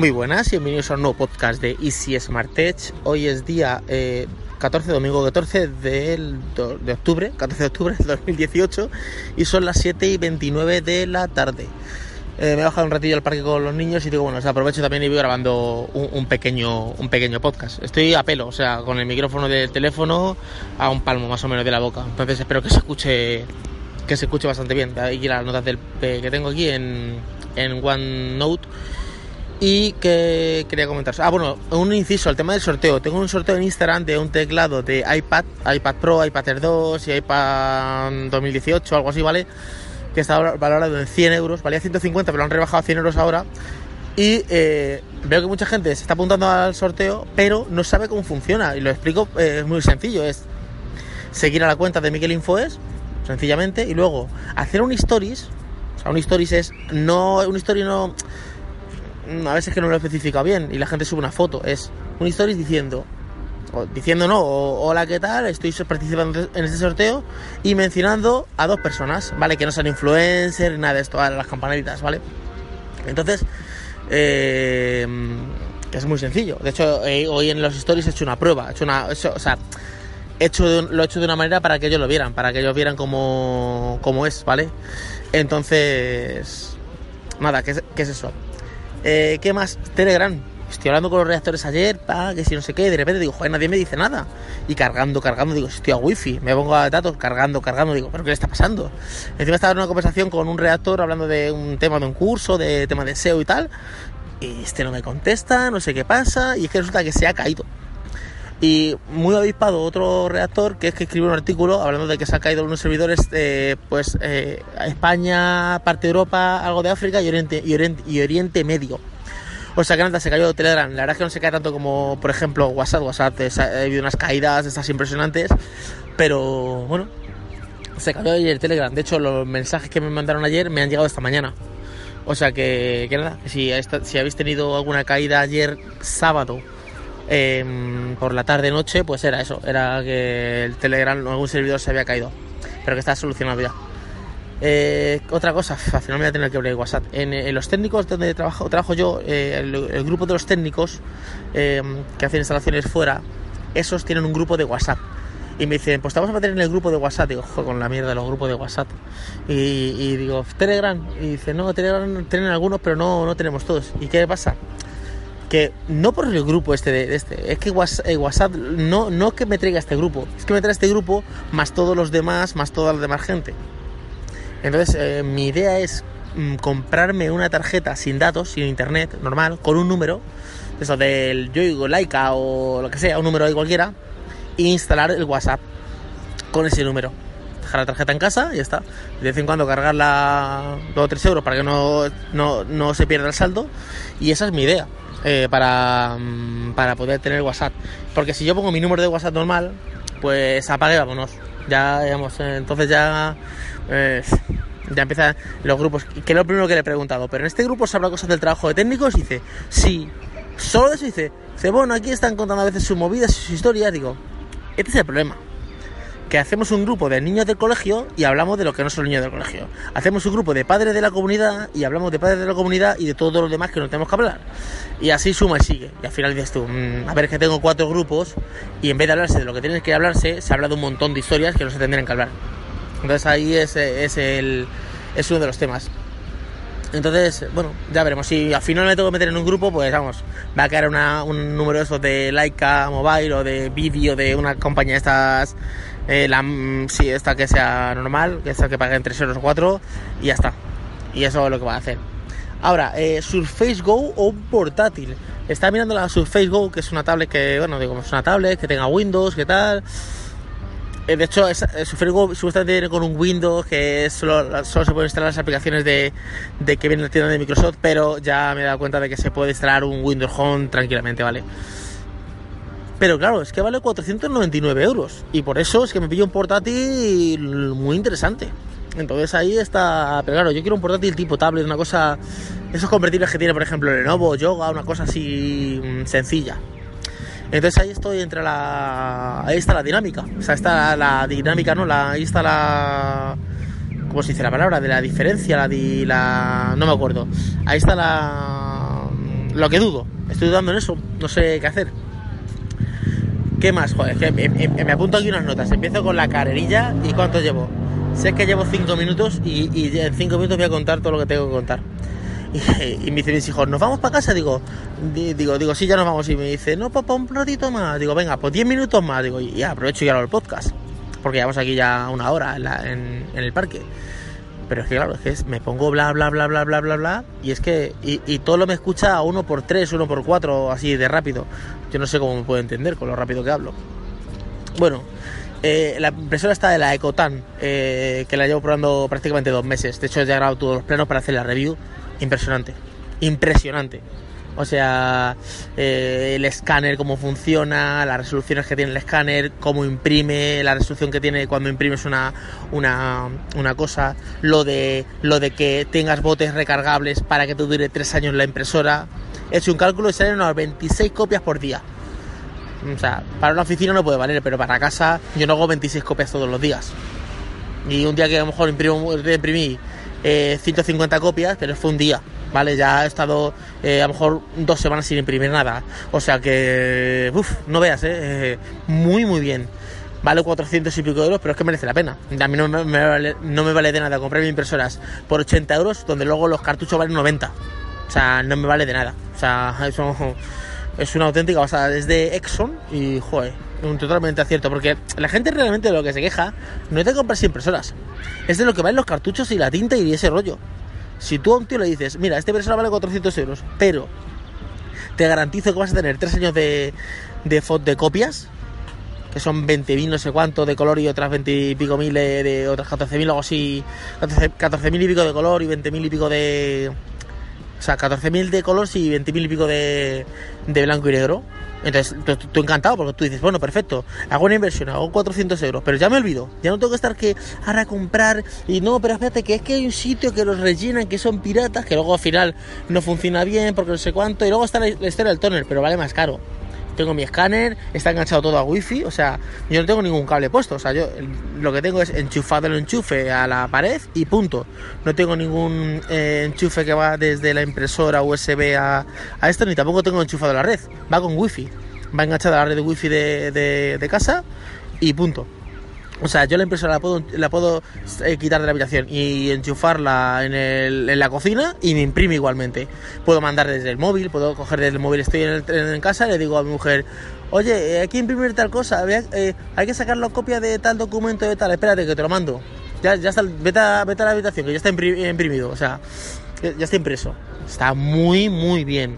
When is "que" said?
22.62-22.70, 24.06-24.16, 26.00-26.30, 29.92-30.66, 40.14-40.22, 45.42-45.46, 59.72-59.80, 69.56-69.66, 81.78-81.86, 82.52-82.60, 92.32-92.44, 106.70-106.78, 107.02-107.10, 110.76-110.88, 110.94-111.04, 112.18-112.26, 119.96-120.02, 121.18-121.24, 129.88-130.02, 132.52-133.06, 133.08-133.16, 140.02-140.64, 142.96-143.00, 146.50-146.56, 151.52-152.26, 165.50-165.72, 167.58-167.70, 169.32-169.46, 170.46-170.54, 182.88-182.98, 191.56-191.62, 206.04-206.32, 206.66-206.74, 216.30-216.38, 218.72-218.84, 223.72-223.80, 224.08-224.14, 227.32-227.38, 229.52-229.60, 229.80-229.92, 231.56-231.64, 232.06-232.12, 239.08-239.12, 247.36-247.46, 248.68-248.76, 251.60-251.64, 256.72-256.80, 257.30-257.60, 258.58-258.66, 259.36-259.46, 263.66-264.10, 266.76-266.88, 269.08-269.16, 273.52-273.62, 275.92-276.00, 283.30-283.38, 299.68-299.78, 304.16-304.30, 308.32-308.46, 311.18-311.26, 311.46-311.52, 324.88-324.94, 325.42-325.50, 327.58-327.92, 333.42-333.50, 338.28-338.36, 348.66-348.76, 351.10-351.20, 355.52-355.86, 357.46-357.54, 368.28-368.36, 376.40-377.30, 381.56-381.64, 396.02-396.12, 398.74-398.82, 405.72-405.78, 409.32-409.38, 426.90-426.96, 427.16-427.36, 429.42-429.54, 429.62-429.74, 430.34-430.44, 431.06-431.18, 431.86-431.94, 441.72-441.80, 446.84-446.92, 468.08-468.18, 469.86-469.94, 472.06-472.14, 474.66-474.72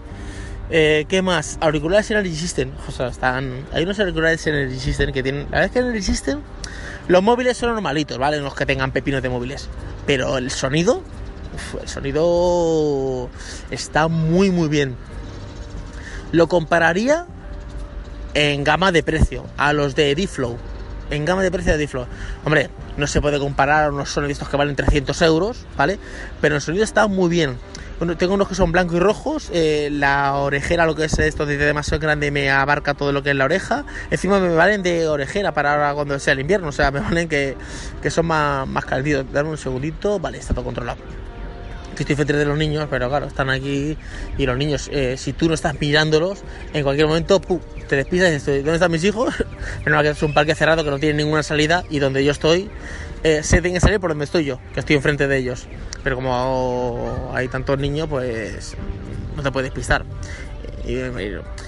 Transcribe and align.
Eh, 0.69 1.05
¿Qué 1.09 1.21
más? 1.21 1.57
Auriculares 1.59 2.09
Energy 2.09 2.33
System. 2.35 2.71
O 2.87 2.91
sea, 2.91 3.07
están. 3.07 3.65
Hay 3.73 3.83
unos 3.83 3.99
auriculares 3.99 4.47
Energy 4.47 4.79
System 4.79 5.11
que 5.11 5.21
tienen. 5.21 5.43
La 5.51 5.59
verdad 5.59 5.65
es 5.65 5.71
que 5.71 5.79
Energy 5.79 6.01
System. 6.01 6.39
Los 7.07 7.21
móviles 7.21 7.57
son 7.57 7.69
normalitos, 7.69 8.17
¿vale? 8.17 8.39
Los 8.39 8.55
que 8.55 8.65
tengan 8.65 8.91
pepinos 8.91 9.21
de 9.21 9.29
móviles. 9.29 9.69
Pero 10.05 10.37
el 10.37 10.51
sonido. 10.51 11.01
el 11.81 11.87
sonido. 11.87 13.29
Está 13.71 14.07
muy, 14.07 14.51
muy 14.51 14.69
bien. 14.69 14.95
Lo 16.31 16.47
compararía 16.47 17.25
en 18.33 18.63
gama 18.63 18.91
de 18.91 19.03
precio 19.03 19.45
a 19.57 19.73
los 19.73 19.95
de 19.95 20.15
D-Flow. 20.15 20.57
En 21.09 21.25
gama 21.25 21.43
de 21.43 21.51
precio 21.51 21.73
de 21.73 21.77
D-Flow. 21.77 22.07
Hombre, 22.45 22.69
no 22.97 23.05
se 23.07 23.21
puede 23.21 23.39
comparar 23.39 23.85
a 23.85 23.89
unos 23.89 24.09
sonidos 24.09 24.47
que 24.47 24.57
valen 24.57 24.75
300 24.75 25.21
euros, 25.23 25.65
¿vale? 25.77 25.99
Pero 26.41 26.55
el 26.55 26.61
sonido 26.61 26.83
está 26.83 27.07
muy 27.07 27.29
bien. 27.29 27.57
Tengo 28.17 28.33
unos 28.33 28.47
que 28.47 28.55
son 28.55 28.71
blancos 28.71 28.97
y 28.97 28.99
rojos. 28.99 29.49
eh, 29.53 29.89
la 29.91 30.35
orejera, 30.35 30.85
lo 30.85 30.95
que 30.95 31.05
es 31.05 31.17
esto 31.19 31.45
de 31.45 31.57
demasiado 31.57 32.01
grande, 32.01 32.31
me 32.31 32.49
abarca 32.49 32.93
todo 32.93 33.11
lo 33.11 33.23
que 33.23 33.29
es 33.29 33.35
la 33.35 33.45
oreja. 33.45 33.85
Encima 34.11 34.39
me 34.39 34.53
valen 34.53 34.83
de 34.83 35.07
orejera 35.07 35.53
para 35.53 35.93
cuando 35.93 36.19
sea 36.19 36.33
el 36.33 36.39
invierno. 36.39 36.67
O 36.69 36.71
sea, 36.71 36.91
me 36.91 36.99
valen 37.01 37.29
que, 37.29 37.55
que 38.01 38.09
son 38.09 38.25
más, 38.25 38.67
más 38.67 38.85
calentitos. 38.85 39.25
Dame 39.31 39.49
un 39.49 39.57
segundito. 39.57 40.19
Vale, 40.19 40.37
está 40.37 40.53
todo 40.53 40.65
controlado 40.65 40.97
que 41.95 42.03
estoy 42.03 42.15
frente 42.15 42.33
de 42.33 42.45
los 42.45 42.57
niños, 42.57 42.87
pero 42.89 43.09
claro, 43.09 43.27
están 43.27 43.49
aquí 43.49 43.97
y 44.37 44.45
los 44.45 44.57
niños, 44.57 44.89
eh, 44.91 45.15
si 45.17 45.33
tú 45.33 45.47
no 45.47 45.53
estás 45.53 45.79
mirándolos, 45.79 46.43
en 46.73 46.83
cualquier 46.83 47.07
momento 47.07 47.39
te 47.87 47.95
despistas 47.95 48.29
y 48.29 48.33
dices, 48.33 48.63
¿dónde 48.63 48.75
están 48.75 48.91
mis 48.91 49.03
hijos? 49.03 49.33
Pero 49.83 50.01
que 50.01 50.09
es 50.09 50.23
un 50.23 50.33
parque 50.33 50.55
cerrado 50.55 50.83
que 50.83 50.89
no 50.89 50.99
tiene 50.99 51.23
ninguna 51.23 51.43
salida 51.43 51.83
y 51.89 51.99
donde 51.99 52.23
yo 52.23 52.31
estoy, 52.31 52.69
eh, 53.23 53.41
se 53.43 53.61
tienen 53.61 53.75
que 53.75 53.79
salir 53.79 53.99
por 53.99 54.11
donde 54.11 54.25
estoy 54.25 54.45
yo, 54.45 54.59
que 54.73 54.79
estoy 54.79 54.95
enfrente 54.95 55.27
de 55.27 55.37
ellos. 55.37 55.67
Pero 56.03 56.17
como 56.17 57.31
hay 57.33 57.47
tantos 57.47 57.79
niños, 57.79 58.07
pues 58.09 58.75
no 59.35 59.43
te 59.43 59.51
puedes 59.51 59.71
despistar. 59.71 60.05
Y, 60.85 60.97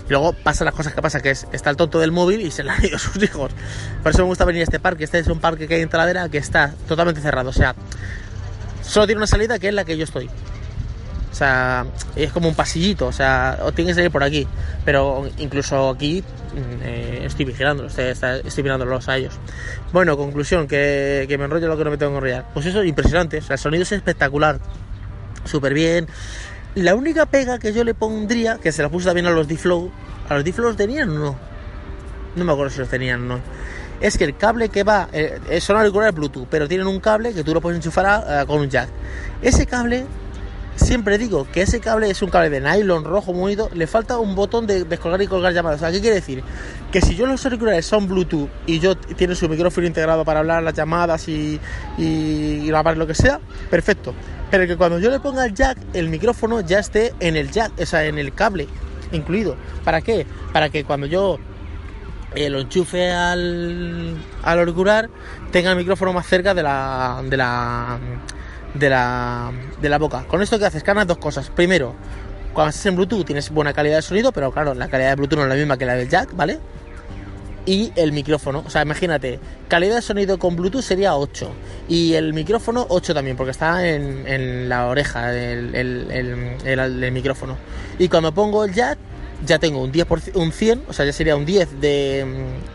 luego 0.10 0.34
pasan 0.34 0.66
las 0.66 0.76
cosas 0.76 0.94
que 0.94 1.02
pasa, 1.02 1.22
que 1.22 1.30
es, 1.30 1.48
está 1.54 1.70
el 1.70 1.78
tonto 1.78 2.00
del 2.00 2.12
móvil 2.12 2.42
y 2.42 2.52
se 2.52 2.64
le 2.64 2.72
han 2.72 2.84
ido 2.84 3.00
sus 3.00 3.22
hijos. 3.24 3.52
Por 4.04 4.12
eso 4.12 4.22
me 4.24 4.26
gusta 4.26 4.44
venir 4.46 4.62
a 4.62 4.64
este 4.66 4.80
parque. 4.80 5.06
Este 5.06 5.20
es 5.20 5.28
un 5.28 5.40
parque 5.40 5.68
que 5.68 5.76
hay 5.76 5.82
en 5.82 5.90
Talavera 5.90 6.28
que 6.30 6.38
está 6.38 6.74
totalmente 6.88 7.22
cerrado. 7.22 7.50
O 7.50 7.54
sea, 7.54 7.76
solo 8.82 9.06
tiene 9.06 9.20
una 9.20 9.28
salida 9.28 9.58
que 9.58 9.70
es 9.70 9.74
la 9.74 9.86
que 9.86 9.98
yo 9.98 10.04
estoy. 10.04 10.30
O 11.36 11.38
sea, 11.38 11.86
es 12.16 12.32
como 12.32 12.48
un 12.48 12.56
pasillito, 12.56 13.08
o 13.08 13.12
sea, 13.12 13.60
o 13.64 13.74
que 13.74 13.94
salir 13.94 14.10
por 14.10 14.24
aquí. 14.24 14.48
Pero 14.86 15.28
incluso 15.38 15.90
aquí 15.90 16.22
mm, 16.22 16.82
eh, 16.82 17.24
estoy 17.26 17.44
vigilándolos, 17.44 18.00
estoy, 18.00 18.40
estoy 18.46 18.64
mirándolos 18.64 19.10
a. 19.10 19.18
Bueno, 19.92 20.16
conclusión, 20.16 20.66
que, 20.66 21.28
me 21.38 21.44
enrollo 21.44 21.68
lo 21.68 21.78
que 21.78 21.84
no 21.84 21.92
me 21.92 21.98
tengo 21.98 22.14
que 22.14 22.18
enrollar. 22.20 22.46
Pues 22.54 22.68
eso, 22.68 22.82
impresionante, 22.86 23.42
el 23.50 23.58
sonido 23.58 23.84
es 23.84 23.92
espectacular, 23.92 24.62
súper 25.44 25.74
bien. 25.74 26.08
La 26.76 26.96
única 26.96 27.26
pega 27.26 27.60
que 27.60 27.74
yo 27.74 27.84
le 27.84 27.96
pondría, 27.96 28.58
que 28.58 28.72
se 28.72 28.82
la 28.82 28.88
puse 28.88 29.08
también 29.08 29.26
a 29.26 29.32
los 29.32 29.46
D-Flow, 29.46 29.92
¿a 30.30 30.36
los 30.36 30.46
D-Flow 30.46 30.70
los 30.70 30.78
tenían 30.78 31.10
o 31.10 31.20
no? 31.20 31.36
No 32.38 32.46
me 32.46 32.54
acuerdo 32.54 32.72
si 32.72 32.80
los 32.80 32.88
tenían 32.88 33.24
o 33.24 33.36
no. 33.36 33.40
Es 34.00 34.18
que 34.18 34.24
el 34.24 34.38
cable 34.38 34.70
que 34.70 34.86
va, 34.86 35.10
eh, 35.12 35.60
son 35.60 35.76
auriculares 35.76 36.16
Bluetooth, 36.16 36.48
pero 36.50 36.70
tienen 36.70 36.88
un 36.88 37.02
cable 37.02 37.34
que 37.34 37.44
tú 37.44 37.54
lo 37.54 37.60
puedes 37.60 37.76
enchufar 37.76 38.48
con 38.48 38.62
un 38.62 38.70
jack. 38.70 38.88
Ese 39.42 39.66
cable 39.66 40.06
siempre 40.76 41.18
digo 41.18 41.48
que 41.52 41.62
ese 41.62 41.80
cable 41.80 42.10
es 42.10 42.22
un 42.22 42.30
cable 42.30 42.50
de 42.50 42.62
nylon 42.62 43.04
rojo 43.04 43.34
bonito, 43.34 43.70
le 43.74 43.88
falta 43.88 44.18
un 44.18 44.36
botón 44.36 44.68
de 44.68 44.84
descolgar 44.84 45.22
y 45.22 45.28
colgar 45.28 45.54
llamadas. 45.54 45.80
O 45.80 45.84
sea, 45.84 45.92
¿qué 45.92 46.02
quiere 46.02 46.16
decir? 46.16 46.44
Que 46.92 47.02
si 47.02 47.16
yo 47.16 47.26
los 47.26 47.44
auriculares 47.46 47.86
son 47.86 48.08
Bluetooth 48.08 48.50
y 48.66 48.80
yo 48.80 48.96
tiene 48.96 49.36
su 49.36 49.48
micrófono 49.50 49.88
integrado 49.88 50.26
para 50.26 50.40
hablar 50.40 50.64
las 50.64 50.74
llamadas 50.74 51.28
y, 51.28 51.60
y 51.98 52.68
grabar 52.68 52.98
lo 52.98 53.08
que 53.08 53.16
sea, 53.16 53.40
perfecto. 53.70 54.14
Pero 54.52 54.68
que 54.68 54.78
cuando 54.78 55.00
yo 55.00 55.10
le 55.10 55.20
ponga 55.20 55.46
el 55.46 55.54
jack, 55.54 55.78
el 55.94 56.10
micrófono 56.10 56.62
ya 56.62 56.80
esté 56.80 57.14
en 57.20 57.36
el 57.36 57.52
jack, 57.52 57.72
o 57.80 57.86
sea, 57.86 58.06
en 58.06 58.18
el 58.18 58.34
cable 58.34 58.68
incluido. 59.12 59.56
¿Para 59.84 60.02
qué? 60.02 60.26
Para 60.54 60.70
que 60.70 60.84
cuando 60.84 61.08
yo 61.08 61.40
eh, 62.36 62.50
lo 62.50 62.60
enchufe 62.60 63.12
al, 63.12 64.18
al 64.44 64.60
auricular 64.60 65.10
tenga 65.52 65.72
el 65.72 65.78
micrófono 65.78 66.14
más 66.14 66.28
cerca 66.28 66.54
de 66.54 66.64
la, 66.64 67.24
de 67.28 67.38
la 67.38 67.98
de 68.78 68.90
la, 68.90 69.52
de 69.82 69.90
la 69.90 69.98
boca. 69.98 70.26
Con 70.28 70.42
esto 70.42 70.60
que 70.60 70.66
haces, 70.66 70.84
ganas 70.84 71.08
dos 71.08 71.18
cosas. 71.18 71.50
Primero, 71.50 71.96
cuando 72.54 72.70
estás 72.70 72.86
en 72.86 72.96
Bluetooth 72.96 73.26
tienes 73.26 73.50
buena 73.50 73.74
calidad 73.74 73.98
de 73.98 74.02
sonido, 74.02 74.32
pero 74.32 74.52
claro, 74.52 74.74
la 74.74 74.88
calidad 74.88 75.10
de 75.10 75.16
Bluetooth 75.16 75.38
no 75.38 75.44
es 75.44 75.50
la 75.50 75.56
misma 75.56 75.78
que 75.78 75.86
la 75.86 75.96
del 75.96 76.10
jack, 76.10 76.36
¿vale? 76.36 76.60
Y 77.66 77.92
el 77.96 78.12
micrófono, 78.12 78.64
o 78.66 78.70
sea, 78.70 78.84
imagínate, 78.84 79.40
calidad 79.68 79.96
de 79.96 80.02
sonido 80.02 80.38
con 80.38 80.56
Bluetooth 80.56 80.84
sería 80.84 81.16
8 81.16 81.52
y 81.90 82.14
el 82.14 82.34
micrófono 82.34 82.86
8 82.90 83.14
también, 83.14 83.36
porque 83.36 83.52
está 83.52 83.88
en, 83.88 84.70
la 84.70 84.88
oreja 84.88 85.36
el, 85.36 85.74
el, 85.74 86.58
el, 86.64 87.12
micrófono. 87.12 87.58
Y 87.98 88.08
cuando 88.08 88.32
pongo 88.34 88.64
el 88.64 88.74
jack, 88.74 89.00
ya 89.46 89.58
tengo 89.58 89.82
un 89.82 89.92
10 89.92 90.08
un 90.36 90.52
100, 90.52 90.84
o 90.88 90.94
sea, 90.94 91.06
ya 91.06 91.12
sería 91.12 91.36
un 91.36 91.46
10 91.46 91.82
de, 91.82 92.26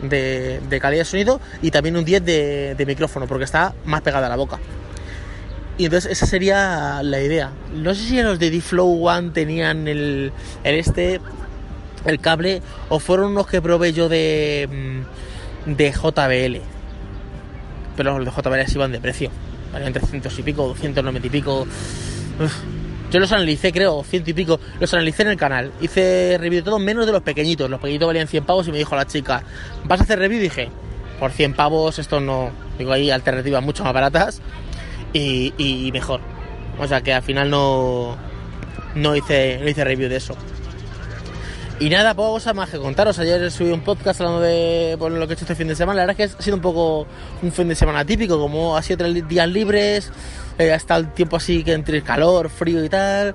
de, 0.03 0.59
de 0.69 0.79
calidad 0.79 1.01
de 1.01 1.05
sonido 1.05 1.39
y 1.61 1.71
también 1.71 1.95
un 1.95 2.03
10 2.03 2.25
de, 2.25 2.75
de 2.75 2.85
micrófono, 2.85 3.27
porque 3.27 3.45
está 3.45 3.73
más 3.85 4.01
pegada 4.01 4.27
a 4.27 4.29
la 4.29 4.35
boca. 4.35 4.59
Y 5.81 5.85
entonces 5.85 6.11
esa 6.11 6.27
sería 6.27 7.01
la 7.01 7.19
idea. 7.19 7.49
No 7.73 7.95
sé 7.95 8.03
si 8.03 8.21
los 8.21 8.37
de 8.37 8.51
D-Flow 8.51 9.03
One 9.03 9.31
tenían 9.31 9.87
el, 9.87 10.31
el 10.63 10.75
este, 10.75 11.19
el 12.05 12.19
cable, 12.19 12.61
o 12.89 12.99
fueron 12.99 13.31
unos 13.31 13.47
que 13.47 13.63
probé 13.63 13.91
yo 13.91 14.07
de, 14.07 14.69
mm, 15.65 15.71
de 15.71 15.91
JBL. 15.91 16.61
Pero 17.97 18.19
los 18.19 18.25
de 18.27 18.41
JBL 18.43 18.67
sí 18.67 18.75
iban 18.75 18.91
de 18.91 18.99
precio. 18.99 19.31
Valían 19.73 19.91
300 19.91 20.37
y 20.37 20.43
pico, 20.43 20.67
290 20.67 21.25
y 21.25 21.29
pico. 21.31 21.65
Yo 23.09 23.19
los 23.19 23.31
analicé, 23.31 23.71
creo, 23.71 24.03
ciento 24.03 24.29
y 24.29 24.33
pico. 24.33 24.59
Los 24.79 24.93
analicé 24.93 25.23
en 25.23 25.29
el 25.29 25.37
canal. 25.37 25.71
Hice 25.81 26.37
review 26.39 26.59
de 26.59 26.65
todo 26.65 26.77
menos 26.77 27.07
de 27.07 27.11
los 27.11 27.23
pequeñitos. 27.23 27.71
Los 27.71 27.81
pequeñitos 27.81 28.05
valían 28.05 28.27
100 28.27 28.45
pavos 28.45 28.67
y 28.67 28.71
me 28.71 28.77
dijo 28.77 28.95
la 28.95 29.07
chica, 29.07 29.41
¿vas 29.85 29.99
a 29.99 30.03
hacer 30.03 30.19
review? 30.19 30.41
Y 30.41 30.43
dije, 30.43 30.69
por 31.19 31.31
100 31.31 31.55
pavos 31.55 31.97
esto 31.97 32.19
no... 32.19 32.51
Digo, 32.77 32.93
hay 32.93 33.09
alternativas 33.09 33.63
mucho 33.63 33.83
más 33.83 33.93
baratas 33.93 34.43
y, 35.13 35.89
mejor. 35.93 36.21
O 36.79 36.87
sea 36.87 37.01
que 37.01 37.13
al 37.13 37.23
final 37.23 37.49
no, 37.49 38.17
no, 38.95 39.15
hice, 39.15 39.59
no 39.61 39.69
hice 39.69 39.83
review 39.83 40.09
de 40.09 40.17
eso. 40.17 40.35
Y 41.81 41.89
nada, 41.89 42.13
poca 42.13 42.29
cosa 42.29 42.53
más 42.53 42.69
que 42.69 42.77
contaros. 42.77 43.17
Ayer 43.17 43.49
subí 43.49 43.71
un 43.71 43.81
podcast 43.81 44.21
hablando 44.21 44.41
de 44.41 44.95
lo 44.99 45.27
que 45.27 45.33
he 45.33 45.35
hecho 45.35 45.45
este 45.45 45.55
fin 45.55 45.67
de 45.67 45.75
semana. 45.75 45.97
La 45.97 46.05
verdad 46.05 46.21
es 46.21 46.35
que 46.35 46.37
ha 46.37 46.43
sido 46.43 46.55
un 46.55 46.61
poco 46.61 47.07
un 47.41 47.51
fin 47.51 47.67
de 47.67 47.73
semana 47.73 48.05
típico, 48.05 48.37
como 48.39 48.77
ha 48.77 48.83
sido 48.83 48.97
tres 48.97 49.27
días 49.27 49.49
libres, 49.49 50.11
eh, 50.59 50.71
hasta 50.71 50.95
el 50.95 51.11
tiempo 51.11 51.37
así 51.37 51.63
que 51.63 51.73
entre 51.73 52.03
calor, 52.03 52.51
frío 52.51 52.85
y 52.85 52.89
tal. 52.89 53.33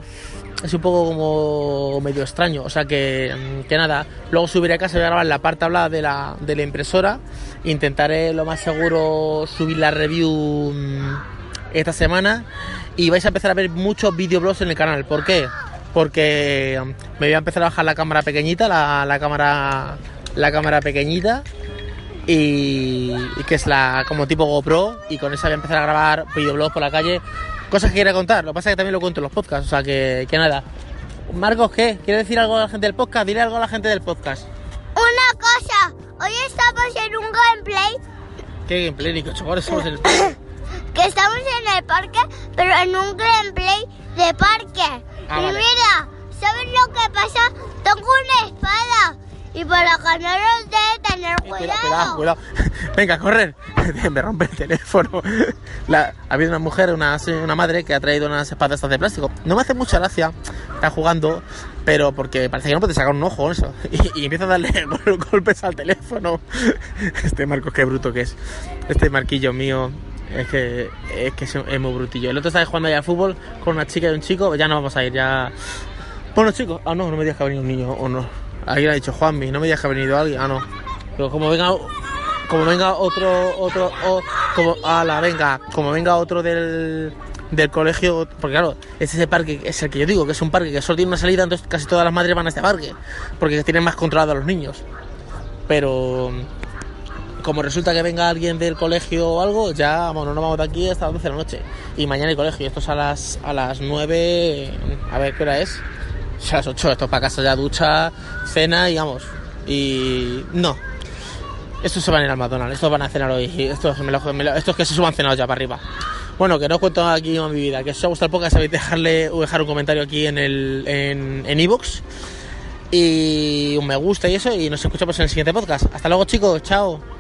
Es 0.63 0.73
un 0.73 0.81
poco 0.81 1.09
como 1.09 2.01
medio 2.01 2.23
extraño. 2.23 2.63
O 2.63 2.71
sea 2.71 2.85
que, 2.85 3.65
que 3.69 3.77
nada, 3.77 4.07
luego 4.31 4.47
subiré 4.47 4.75
a 4.75 4.79
casa 4.79 4.97
y 4.97 5.01
voy 5.01 5.07
a 5.07 5.09
grabar 5.09 5.27
la 5.27 5.41
parte 5.41 5.65
hablada 5.65 5.89
de 5.89 6.03
la, 6.03 6.37
de 6.41 6.55
la 6.55 6.63
impresora. 6.63 7.19
Intentaré 7.65 8.33
lo 8.33 8.45
más 8.45 8.61
seguro 8.61 9.45
subir 9.49 9.77
la 9.77 9.91
review 9.91 10.73
mm, 10.73 11.36
esta 11.81 11.93
semana 11.93 12.45
y 12.97 13.11
vais 13.11 13.25
a 13.25 13.29
empezar 13.29 13.51
a 13.51 13.55
ver 13.55 13.69
muchos 13.69 14.17
videoblogs 14.17 14.63
en 14.63 14.69
el 14.69 14.75
canal. 14.75 15.05
¿Por 15.05 15.25
qué? 15.25 15.47
Porque 15.93 16.79
um, 16.81 16.89
me 17.19 17.27
voy 17.27 17.35
a 17.35 17.39
empezar 17.39 17.63
a 17.63 17.67
bajar 17.67 17.85
la 17.85 17.95
cámara 17.95 18.23
pequeñita, 18.23 18.69
la, 18.69 19.19
cámara 19.19 19.99
la 20.35 20.53
cámara 20.53 20.81
pequeñita 20.81 21.43
y, 22.27 23.15
que 23.47 23.55
es 23.55 23.67
la 23.67 24.05
como 24.09 24.27
tipo 24.27 24.45
GoPro 24.47 25.01
y 25.11 25.19
con 25.19 25.33
esa 25.35 25.49
voy 25.49 25.53
a 25.53 25.55
empezar 25.55 25.79
a 25.79 25.83
grabar 25.83 26.27
videoblogs 26.35 26.73
por 26.73 26.83
la 26.83 26.91
calle, 26.91 27.21
cosas 27.71 27.91
que 27.91 27.97
quiera 27.97 28.13
contar. 28.13 28.45
Lo 28.45 28.53
que 28.53 28.55
pasa 28.55 28.71
es 28.71 28.73
que 28.73 28.77
también 28.79 28.95
lo 28.95 29.01
cuento 29.01 29.21
en 29.21 29.25
los 29.25 29.33
podcasts, 29.33 29.67
o 29.67 29.71
sea 29.71 29.83
que, 29.83 30.27
que 30.31 30.39
nada. 30.39 30.65
Marcos, 31.35 31.71
¿qué? 31.73 31.99
¿Quieres 32.05 32.25
decir 32.25 32.39
algo 32.39 32.57
a 32.57 32.61
la 32.61 32.69
gente 32.69 32.87
del 32.87 32.95
podcast? 32.95 33.27
Dile 33.27 33.43
algo 33.43 33.57
a 33.57 33.61
la 33.61 33.69
gente 33.69 33.89
del 33.89 34.01
podcast. 34.01 34.47
Una 34.95 35.39
cosa, 35.39 35.95
hoy 36.25 36.33
estamos 36.47 37.05
en 37.05 37.17
un 37.17 37.25
gameplay. 37.33 37.97
¿Qué 38.67 38.87
gameplay, 38.87 39.13
Nico? 39.13 39.31
Ahora 39.45 39.61
estamos 39.61 39.85
en 39.85 39.95
el 39.95 40.01
que 40.97 41.07
estamos 41.07 41.37
en 41.37 41.77
el 41.77 41.85
parque, 41.85 42.19
pero 42.57 42.75
en 42.75 42.97
un 42.97 43.17
gameplay 43.17 43.85
de 44.17 44.35
parque. 44.35 45.05
Ah, 45.29 45.41
y 45.41 45.45
vale. 45.45 45.59
mira, 45.59 46.09
¿sabes 46.41 46.67
lo 46.67 46.93
que 46.93 47.11
pasa? 47.13 47.41
Tengo 47.85 48.01
una 48.01 48.49
espada. 48.49 49.17
Y 49.53 49.65
para 49.65 49.97
ganaros 49.97 50.69
debe 50.71 51.09
tener 51.09 51.37
Cuidado, 51.41 51.81
cuidado. 51.81 52.17
cuidado, 52.17 52.17
cuidado. 52.17 52.39
Venga, 52.95 53.15
a 53.15 53.19
correr. 53.19 53.55
Me 54.11 54.21
rompe 54.23 54.45
el 54.47 54.57
teléfono. 54.57 55.23
La, 55.89 56.15
ha 56.29 56.35
habido 56.35 56.51
una 56.51 56.59
mujer, 56.59 56.93
una, 56.93 57.17
una 57.43 57.55
madre, 57.55 57.85
que 57.85 57.95
ha 57.95 58.01
traído 58.01 58.27
unas 58.27 58.51
espadas 58.51 58.81
de 58.81 58.99
plástico. 58.99 59.31
No 59.45 59.55
me 59.55 59.63
hace 59.63 59.73
mucha 59.75 59.99
gracia. 59.99 60.33
Está 60.75 60.91
jugando, 60.91 61.43
pero 61.87 62.13
porque 62.13 62.51
parece 62.51 62.69
que 62.69 62.75
no 62.75 62.81
puede 62.81 62.93
sacar 62.93 63.15
un 63.15 63.23
ojo 63.23 63.51
eso. 63.51 63.73
Y, 63.91 64.21
y 64.21 64.25
empieza 64.25 64.45
a 64.45 64.49
darle 64.49 64.71
golpes 65.31 65.65
al 65.65 65.75
teléfono. 65.75 66.41
Este 67.23 67.47
Marcos, 67.47 67.73
qué 67.73 67.85
bruto 67.85 68.13
que 68.13 68.23
es. 68.23 68.37
Este 68.89 69.09
marquillo 69.09 69.53
mío. 69.55 69.91
Es 70.35 70.49
que, 70.49 70.91
es 71.15 71.33
que 71.35 71.45
es 71.45 71.81
muy 71.81 71.93
brutillo. 71.93 72.31
El 72.31 72.39
otro 72.39 72.49
estaba 72.49 72.67
jugando 72.67 72.89
allá 72.89 72.99
al 72.99 73.05
fútbol 73.05 73.37
con 73.63 73.77
una 73.77 73.87
chica 73.87 74.09
y 74.09 74.15
un 74.15 74.21
chico. 74.21 74.55
Ya 74.55 74.69
no 74.69 74.77
vamos 74.77 74.97
a 74.97 75.05
ir, 75.05 75.13
ya. 75.13 75.51
Bueno, 76.35 76.51
chicos. 76.53 76.81
Ah, 76.85 76.95
no, 76.95 77.11
no 77.11 77.17
me 77.17 77.25
digas 77.25 77.37
que 77.37 77.45
ha 77.45 77.47
venido 77.47 77.63
un 77.63 77.69
niño 77.69 77.93
o 77.93 78.09
no. 78.09 78.27
Alguien 78.67 78.91
ha 78.91 78.95
dicho 78.95 79.13
Juanmi, 79.13 79.51
no 79.51 79.61
me 79.61 79.67
digas 79.67 79.81
que 79.81 79.87
ha 79.87 79.91
venido 79.91 80.19
alguien. 80.19 80.41
Ah, 80.41 80.49
no. 80.49 80.61
Pero 81.17 81.31
como 81.31 81.49
venga, 81.49 81.71
como 82.49 82.65
venga 82.65 82.95
otro, 82.95 83.59
otro, 83.59 83.91
o, 84.07 84.21
como, 84.55 84.77
ala, 84.85 85.21
venga, 85.21 85.61
como 85.73 85.93
venga 85.93 86.17
otro 86.17 86.43
del, 86.43 87.13
del 87.51 87.71
colegio, 87.71 88.29
porque 88.41 88.55
claro, 88.55 88.77
es 89.01 89.15
ese 89.15 89.27
parque, 89.27 89.61
es 89.65 89.83
el 89.83 89.91
que 89.91 90.01
yo 90.01 90.07
digo, 90.07 90.27
que 90.27 90.33
es 90.33 90.43
un 90.43 90.51
parque 90.51 90.71
que 90.71 90.83
solo 90.83 90.97
tiene 90.97 91.09
una 91.09 91.17
salida, 91.17 91.45
entonces 91.45 91.67
casi 91.69 91.87
todas 91.87 92.05
las 92.05 92.13
madres 92.13 92.35
van 92.35 92.47
a 92.47 92.49
este 92.51 92.61
parque, 92.61 92.93
porque 93.39 93.63
tienen 93.65 93.85
más 93.85 93.97
controlado 93.97 94.33
a 94.33 94.35
los 94.35 94.45
niños. 94.45 94.83
Pero 95.69 96.33
como 97.47 97.63
resulta 97.63 97.95
que 97.95 98.03
venga 98.03 98.29
alguien 98.29 98.59
del 98.59 98.75
colegio 98.77 99.29
o 99.31 99.41
algo, 99.41 99.73
ya 99.73 100.11
bueno, 100.11 100.35
no 100.35 100.43
vamos 100.43 100.59
de 100.59 100.65
aquí 100.65 100.91
hasta 100.91 101.07
las 101.07 101.15
12 101.15 101.23
de 101.23 101.31
la 101.31 101.37
noche. 101.37 101.61
Y 101.97 102.07
mañana 102.07 102.29
hay 102.31 102.37
colegio, 102.37 102.67
esto 102.67 102.81
es 102.81 102.89
a 102.89 102.95
las, 102.97 103.39
a 103.45 103.53
las 103.53 103.81
9, 103.81 104.71
a 105.13 105.19
ver 105.19 105.35
qué 105.37 105.43
hora 105.45 105.61
es. 105.61 105.79
A 106.53 106.57
las 106.57 106.67
8, 106.67 106.93
esto 106.93 107.05
es 107.05 107.11
para 107.11 107.21
casa 107.23 107.43
ya, 107.43 107.55
ducha, 107.57 108.13
cena 108.47 108.91
y 108.91 108.97
vamos. 108.97 109.23
Y 109.67 110.45
no. 110.53 110.77
Estos 111.83 112.03
se 112.03 112.11
van 112.11 112.23
a 112.23 112.25
ir 112.25 112.31
al 112.31 112.37
McDonald's, 112.37 112.75
estos 112.75 112.91
van 112.91 113.03
a 113.03 113.09
cenar 113.09 113.31
hoy. 113.31 113.45
Estos, 113.59 113.97
me 114.01 114.11
lo- 114.11 114.55
estos 114.57 114.75
que 114.75 114.85
se 114.85 114.93
suban 114.95 115.15
cenados 115.15 115.39
ya 115.39 115.47
para 115.47 115.57
arriba. 115.59 115.79
Bueno, 116.39 116.59
que 116.59 116.69
no 116.69 116.75
os 116.75 116.81
cuento 116.81 117.07
aquí 117.09 117.37
en 117.37 117.51
mi 117.53 117.61
vida. 117.61 117.85
Que 117.85 117.95
si 117.95 117.99
os 118.01 118.05
ha 118.05 118.09
gustado 118.09 118.27
el 118.27 118.33
podcast, 118.33 118.53
sabéis 118.55 118.71
dejarle 118.73 119.31
o 119.31 119.41
dejar 119.41 119.63
un 119.63 119.69
comentario 119.69 120.03
aquí 120.03 120.27
en 120.27 120.37
el 120.37 120.85
en 120.87 121.45
en 121.47 121.61
iVoox. 121.61 122.01
y 122.91 123.77
un 123.79 123.87
me 123.87 123.97
gusta 123.97 124.29
y 124.29 124.35
eso. 124.35 124.53
Y 124.53 124.69
nos 124.69 124.85
escuchamos 124.85 125.17
en 125.19 125.23
el 125.25 125.29
siguiente 125.29 125.53
podcast. 125.53 125.87
Hasta 125.95 126.09
luego, 126.09 126.25
chicos. 126.25 126.63
Chao. 126.63 127.16